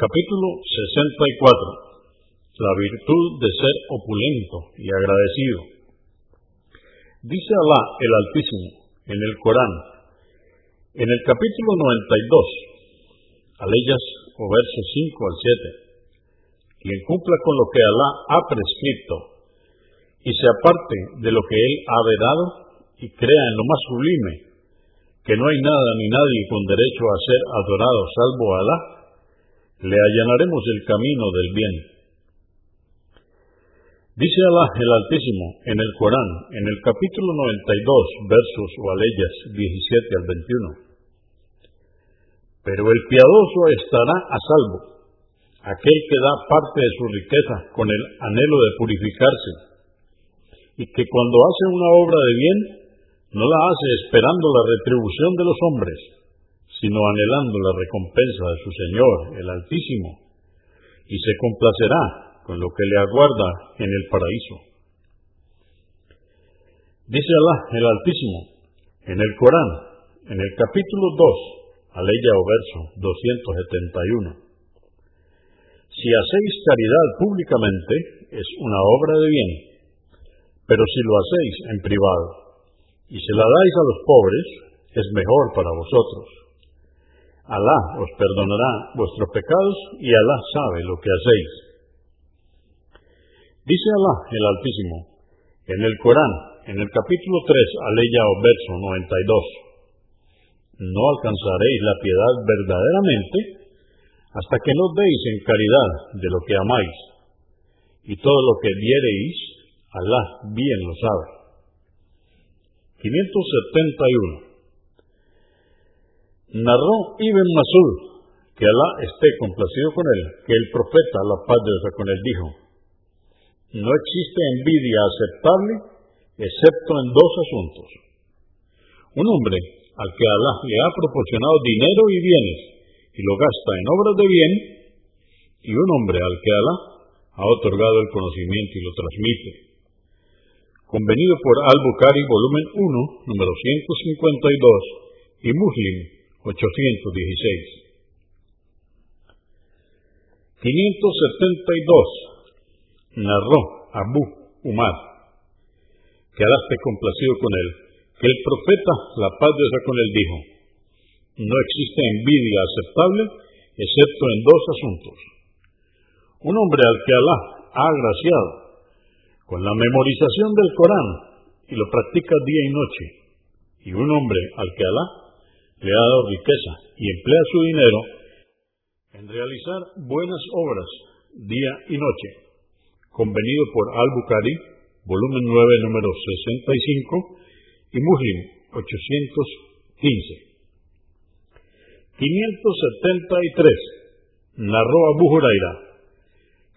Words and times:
Capítulo 0.00 0.64
64. 0.64 1.44
La 2.56 2.72
virtud 2.72 3.36
de 3.36 3.50
ser 3.52 3.74
opulento 3.92 4.72
y 4.80 4.88
agradecido. 4.88 5.58
Dice 7.20 7.52
Alá 7.52 7.80
el 8.00 8.08
Altísimo 8.08 8.80
en 9.12 9.20
el 9.20 9.34
Corán, 9.44 9.74
en 11.04 11.04
el 11.04 11.20
capítulo 11.28 11.70
92, 11.84 13.60
aleyas 13.60 14.04
o 14.40 14.48
versos 14.48 14.84
5 14.88 15.20
al 15.20 15.36
7, 15.36 16.80
quien 16.80 16.96
cumpla 17.04 17.36
con 17.44 17.54
lo 17.60 17.66
que 17.68 17.84
Alá 17.84 18.08
ha 18.24 18.40
prescrito 18.48 19.14
y 20.24 20.32
se 20.32 20.46
aparte 20.48 20.96
de 21.28 21.28
lo 21.28 21.44
que 21.44 21.60
Él 21.60 21.74
ha 21.84 22.00
vedado 22.08 22.44
y 23.04 23.06
crea 23.20 23.44
en 23.52 23.56
lo 23.60 23.64
más 23.68 23.80
sublime, 23.84 24.34
que 25.28 25.36
no 25.36 25.44
hay 25.44 25.60
nada 25.60 25.88
ni 26.00 26.08
nadie 26.08 26.40
con 26.48 26.64
derecho 26.64 27.04
a 27.04 27.20
ser 27.20 27.40
adorado 27.52 28.00
salvo 28.16 28.48
Alá, 28.64 28.99
le 29.80 29.96
allanaremos 29.96 30.62
el 30.76 30.80
camino 30.84 31.24
del 31.32 31.48
bien. 31.56 31.74
Dice 34.12 34.40
Alá 34.52 34.68
el 34.76 34.90
Altísimo 34.92 35.56
en 35.64 35.78
el 35.80 35.90
Corán, 35.96 36.30
en 36.52 36.64
el 36.68 36.78
capítulo 36.84 37.32
92, 37.32 38.28
versos 38.28 38.70
o 38.76 38.84
aleyas 38.92 39.34
17 39.56 40.20
al 40.20 40.26
21. 40.28 40.90
Pero 42.60 42.82
el 42.92 43.00
piadoso 43.08 43.60
estará 43.72 44.16
a 44.28 44.38
salvo, 44.44 44.78
aquel 45.64 45.98
que 46.12 46.18
da 46.20 46.34
parte 46.44 46.78
de 46.84 46.92
su 47.00 47.04
riqueza 47.16 47.56
con 47.72 47.88
el 47.88 48.02
anhelo 48.20 48.56
de 48.60 48.76
purificarse, 48.76 49.52
y 50.76 50.84
que 50.92 51.04
cuando 51.08 51.36
hace 51.40 51.64
una 51.72 51.88
obra 52.04 52.18
de 52.20 52.34
bien, 52.36 52.58
no 53.32 53.44
la 53.48 53.60
hace 53.64 53.86
esperando 54.04 54.44
la 54.44 54.64
retribución 54.76 55.30
de 55.40 55.44
los 55.48 55.58
hombres, 55.72 56.19
sino 56.80 56.96
anhelando 56.96 57.56
la 57.60 57.72
recompensa 57.76 58.44
de 58.48 58.58
su 58.64 58.70
Señor, 58.72 59.16
el 59.36 59.48
Altísimo, 59.52 60.10
y 61.04 61.16
se 61.20 61.32
complacerá 61.36 62.02
con 62.48 62.56
lo 62.56 62.68
que 62.72 62.88
le 62.88 62.96
aguarda 63.04 63.48
en 63.84 63.90
el 63.92 64.04
paraíso. 64.08 64.56
Dice 67.04 67.32
Alá, 67.36 67.56
el 67.76 67.84
Altísimo, 67.84 68.38
en 69.12 69.18
el 69.20 69.32
Corán, 69.36 69.70
en 70.24 70.38
el 70.40 70.52
capítulo 70.56 71.06
2, 71.20 72.00
aleya 72.00 72.32
o 72.32 72.42
verso 72.48 72.78
271. 72.96 74.48
Si 75.92 76.08
hacéis 76.08 76.52
caridad 76.64 77.06
públicamente, 77.20 77.94
es 78.40 78.48
una 78.56 78.80
obra 78.80 79.14
de 79.20 79.28
bien, 79.28 79.50
pero 80.64 80.80
si 80.80 81.00
lo 81.04 81.12
hacéis 81.12 81.54
en 81.76 81.78
privado 81.84 82.26
y 83.12 83.18
se 83.20 83.32
la 83.36 83.44
dais 83.44 83.74
a 83.76 83.86
los 83.90 83.98
pobres, 84.06 84.46
es 84.96 85.06
mejor 85.12 85.44
para 85.52 85.76
vosotros 85.76 86.40
Alá 87.50 87.78
os 87.98 88.06
perdonará 88.14 88.94
vuestros 88.94 89.26
pecados 89.34 89.98
y 89.98 90.06
Alá 90.06 90.38
sabe 90.54 90.86
lo 90.86 90.94
que 91.02 91.10
hacéis. 91.10 91.50
Dice 93.66 93.88
Alá 93.90 94.14
el 94.30 94.44
Altísimo 94.54 95.18
en 95.66 95.82
el 95.82 95.98
Corán, 95.98 96.30
en 96.70 96.78
el 96.78 96.86
capítulo 96.94 97.42
3, 97.42 97.90
aleya 97.90 98.22
o 98.22 98.34
verso 98.38 98.70
92. 98.78 100.94
No 100.94 101.02
alcanzaréis 101.10 101.80
la 101.82 101.96
piedad 101.98 102.34
verdaderamente 102.46 103.38
hasta 104.30 104.56
que 104.62 104.70
no 104.70 104.86
deis 104.94 105.20
en 105.34 105.38
caridad 105.42 105.90
de 106.22 106.28
lo 106.30 106.38
que 106.46 106.54
amáis, 106.54 106.96
y 108.06 108.14
todo 108.14 108.40
lo 108.46 108.62
que 108.62 108.70
diereis, 108.78 109.58
Alá 109.90 110.54
bien 110.54 110.80
lo 110.86 110.94
sabe. 111.02 111.26
571 113.02 114.49
Narró 116.50 117.14
Ibn 117.14 117.48
Masud, 117.54 117.90
que 118.58 118.66
Alá 118.66 118.88
esté 119.06 119.28
complacido 119.38 119.88
con 119.94 120.02
él, 120.02 120.22
que 120.42 120.50
el 120.50 120.66
profeta, 120.74 121.18
la 121.22 121.38
paz 121.46 121.60
de 121.62 121.70
Dios 121.70 121.94
con 121.94 122.06
él, 122.10 122.20
dijo, 122.26 122.46
no 123.78 123.86
existe 123.86 124.40
envidia 124.58 124.98
aceptable 125.06 125.72
excepto 126.42 126.90
en 126.90 127.06
dos 127.14 127.32
asuntos. 127.38 127.88
Un 129.14 129.26
hombre 129.30 129.58
al 129.94 130.10
que 130.10 130.26
Alá 130.26 130.52
le 130.66 130.76
ha 130.82 130.90
proporcionado 130.90 131.56
dinero 131.62 132.02
y 132.10 132.18
bienes 132.18 132.60
y 133.14 133.20
lo 133.22 133.34
gasta 133.38 133.70
en 133.78 133.86
obras 133.94 134.14
de 134.18 134.26
bien, 134.26 134.52
y 135.60 135.70
un 135.70 135.88
hombre 135.94 136.18
al 136.18 136.36
que 136.42 136.50
Alá 136.50 136.74
ha 137.30 137.46
otorgado 137.46 137.96
el 138.02 138.10
conocimiento 138.10 138.74
y 138.74 138.82
lo 138.82 138.92
transmite. 138.98 139.50
Convenido 140.82 141.34
por 141.38 141.56
Al-Bukhari, 141.62 142.22
volumen 142.26 142.64
1, 142.74 143.30
número 143.30 143.52
152, 143.54 145.46
y 145.46 145.50
Muslim, 145.54 146.19
816. 146.42 147.84
572. 150.64 153.20
Narró 153.20 153.60
Abu 153.92 154.24
Umar, 154.64 154.96
que 156.32 156.44
Alá 156.44 156.58
complacido 156.80 157.36
con 157.40 157.52
él, 157.52 157.68
que 158.16 158.28
el 158.28 158.38
profeta, 158.40 158.94
la 159.20 159.30
paz 159.36 159.52
de 159.52 159.84
con 159.84 159.96
él, 159.98 160.10
dijo, 160.16 160.36
no 161.44 161.56
existe 161.64 162.00
envidia 162.00 162.60
aceptable 162.64 163.22
excepto 163.76 164.24
en 164.32 164.40
dos 164.44 164.62
asuntos. 164.76 165.16
Un 166.40 166.56
hombre 166.56 166.80
al 166.80 166.98
que 167.04 167.12
Alá 167.20 167.68
ha 167.68 167.84
agraciado 167.84 168.80
con 169.44 169.60
la 169.60 169.76
memorización 169.76 170.56
del 170.56 170.72
Corán 170.72 171.08
y 171.68 171.76
lo 171.76 171.84
practica 171.90 172.32
día 172.46 172.62
y 172.64 172.70
noche, 172.72 173.04
y 173.84 173.92
un 173.92 174.08
hombre 174.08 174.40
al 174.56 174.72
que 174.72 174.88
Alá 174.88 175.20
le 175.80 175.90
ha 175.90 176.04
dado 176.04 176.28
riqueza 176.28 176.72
y 176.96 177.08
emplea 177.08 177.42
su 177.52 177.62
dinero 177.64 178.00
en 179.16 179.28
realizar 179.28 179.80
buenas 179.96 180.42
obras 180.52 180.88
día 181.34 181.72
y 181.88 181.96
noche, 181.96 182.28
convenido 183.10 183.64
por 183.72 183.96
Al-Bukhari, 183.96 184.54
volumen 185.04 185.44
9, 185.44 185.78
número 185.88 186.08
65, 186.12 187.38
y 187.92 187.98
Muslim, 187.98 188.38
815. 188.76 190.50
573. 192.18 194.00
Narró 194.60 195.00
Abu 195.16 195.32
Huraira, 195.32 195.72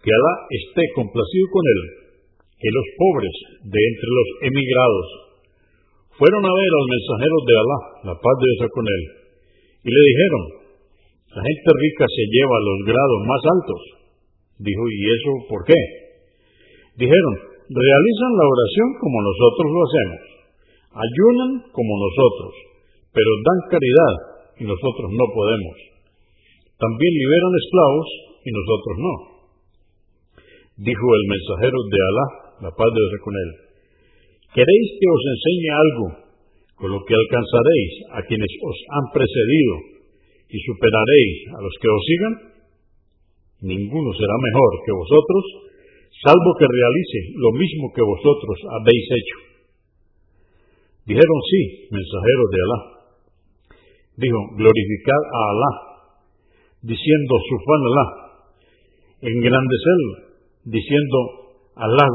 que 0.00 0.10
Alá 0.10 0.34
esté 0.48 0.80
complacido 0.94 1.46
con 1.52 1.64
él, 1.68 1.80
que 2.56 2.70
los 2.72 2.86
pobres 2.96 3.36
de 3.68 3.80
entre 3.84 4.08
los 4.08 4.28
emigrados 4.48 5.23
fueron 6.18 6.42
a 6.46 6.52
ver 6.54 6.70
a 6.70 6.78
los 6.78 6.88
mensajeros 6.94 7.42
de 7.44 7.54
Alá, 7.58 7.78
la 8.10 8.16
paz 8.18 8.36
de 8.38 8.46
Dios 8.54 8.70
con 8.70 8.86
él, 8.86 9.02
y 9.84 9.90
le 9.90 10.02
dijeron, 10.14 10.42
la 11.34 11.42
gente 11.42 11.68
rica 11.74 12.06
se 12.06 12.24
lleva 12.30 12.54
a 12.54 12.66
los 12.70 12.78
grados 12.86 13.20
más 13.26 13.42
altos. 13.42 13.82
Dijo, 14.62 14.82
¿y 14.86 15.02
eso 15.10 15.30
por 15.50 15.66
qué? 15.66 15.80
Dijeron, 16.94 17.34
realizan 17.66 18.32
la 18.38 18.46
oración 18.46 18.88
como 19.02 19.18
nosotros 19.18 19.66
lo 19.66 19.80
hacemos, 19.82 20.22
ayunan 20.94 21.50
como 21.74 21.92
nosotros, 21.98 22.52
pero 23.10 23.30
dan 23.42 23.60
caridad 23.74 24.14
y 24.62 24.64
nosotros 24.70 25.10
no 25.10 25.26
podemos. 25.34 25.76
También 26.78 27.12
liberan 27.18 27.54
esclavos 27.58 28.08
y 28.46 28.50
nosotros 28.54 28.94
no. 29.02 29.14
Dijo 30.86 31.06
el 31.18 31.24
mensajero 31.26 31.78
de 31.90 31.98
Alá, 31.98 32.26
la 32.66 32.70
paz 32.70 32.90
de 32.94 33.00
Dios 33.02 33.22
con 33.26 33.34
él, 33.34 33.50
¿Queréis 34.54 34.88
que 35.02 35.08
os 35.10 35.22
enseñe 35.34 35.70
algo 35.74 36.06
con 36.78 36.88
lo 36.94 37.02
que 37.02 37.10
alcanzaréis 37.10 37.92
a 38.14 38.22
quienes 38.22 38.52
os 38.62 38.78
han 38.86 39.06
precedido 39.10 39.74
y 40.46 40.56
superaréis 40.62 41.34
a 41.50 41.58
los 41.58 41.74
que 41.82 41.90
os 41.90 42.02
sigan? 42.06 42.34
Ninguno 43.66 44.14
será 44.14 44.36
mejor 44.38 44.70
que 44.86 44.94
vosotros, 44.94 45.42
salvo 46.22 46.50
que 46.54 46.70
realice 46.70 47.18
lo 47.34 47.50
mismo 47.58 47.90
que 47.98 48.06
vosotros 48.06 48.56
habéis 48.78 49.06
hecho. 49.10 49.36
Dijeron 51.10 51.40
sí, 51.50 51.90
mensajeros 51.90 52.48
de 52.54 52.60
Alá. 52.62 52.80
Dijo, 54.22 54.38
glorificad 54.54 55.22
a 55.34 55.40
Alá, 55.50 55.72
diciendo 56.78 57.32
Sufan 57.42 57.82
Alá, 57.90 58.06
engrandecerlo, 59.18 60.14
diciendo 60.62 61.18
Alá 61.74 62.06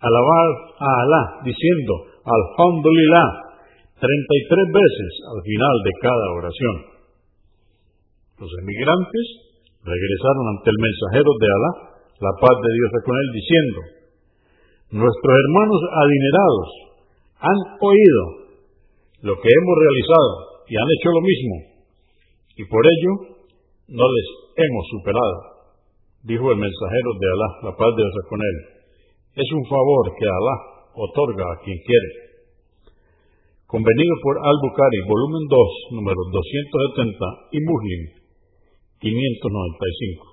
alabar 0.00 0.48
a 0.78 0.88
Alá 1.02 1.22
diciendo 1.42 1.92
Alhamdulillah 2.22 3.48
33 3.98 4.06
veces 4.70 5.12
al 5.26 5.40
final 5.42 5.74
de 5.82 5.92
cada 5.98 6.26
oración. 6.38 6.76
Los 8.38 8.50
emigrantes 8.62 9.26
regresaron 9.82 10.44
ante 10.54 10.70
el 10.70 10.78
mensajero 10.78 11.30
de 11.34 11.48
Alá, 11.50 11.72
la 12.22 12.32
paz 12.38 12.56
de 12.62 12.70
Dios 12.78 12.90
con 13.02 13.14
él, 13.18 13.28
diciendo, 13.34 13.80
nuestros 15.02 15.34
hermanos 15.34 15.80
adinerados 15.98 16.68
han 17.42 17.58
oído 17.82 18.22
lo 19.26 19.34
que 19.34 19.50
hemos 19.50 19.76
realizado 19.82 20.30
y 20.70 20.74
han 20.78 20.88
hecho 20.94 21.08
lo 21.10 21.22
mismo, 21.26 21.54
y 22.54 22.62
por 22.70 22.82
ello 22.86 23.12
no 23.98 24.06
les 24.06 24.26
hemos 24.62 24.84
superado, 24.94 25.36
dijo 26.22 26.46
el 26.54 26.58
mensajero 26.62 27.10
de 27.18 27.26
Alá, 27.34 27.48
la 27.66 27.72
paz 27.74 27.90
de 27.98 28.02
Dios 28.06 28.26
con 28.30 28.38
él 28.38 28.77
es 29.34 29.48
un 29.52 29.64
favor 29.66 30.14
que 30.16 30.26
Alá 30.26 30.56
otorga 30.94 31.44
a 31.44 31.58
quien 31.64 31.78
quiere. 31.84 32.28
Convenido 33.66 34.14
por 34.22 34.38
Al-Bukhari, 34.38 35.00
volumen 35.06 35.44
2, 35.48 35.68
número 35.92 36.20
270, 36.32 37.24
y 37.52 37.60
Muslim, 37.60 38.02
595. 39.00 40.27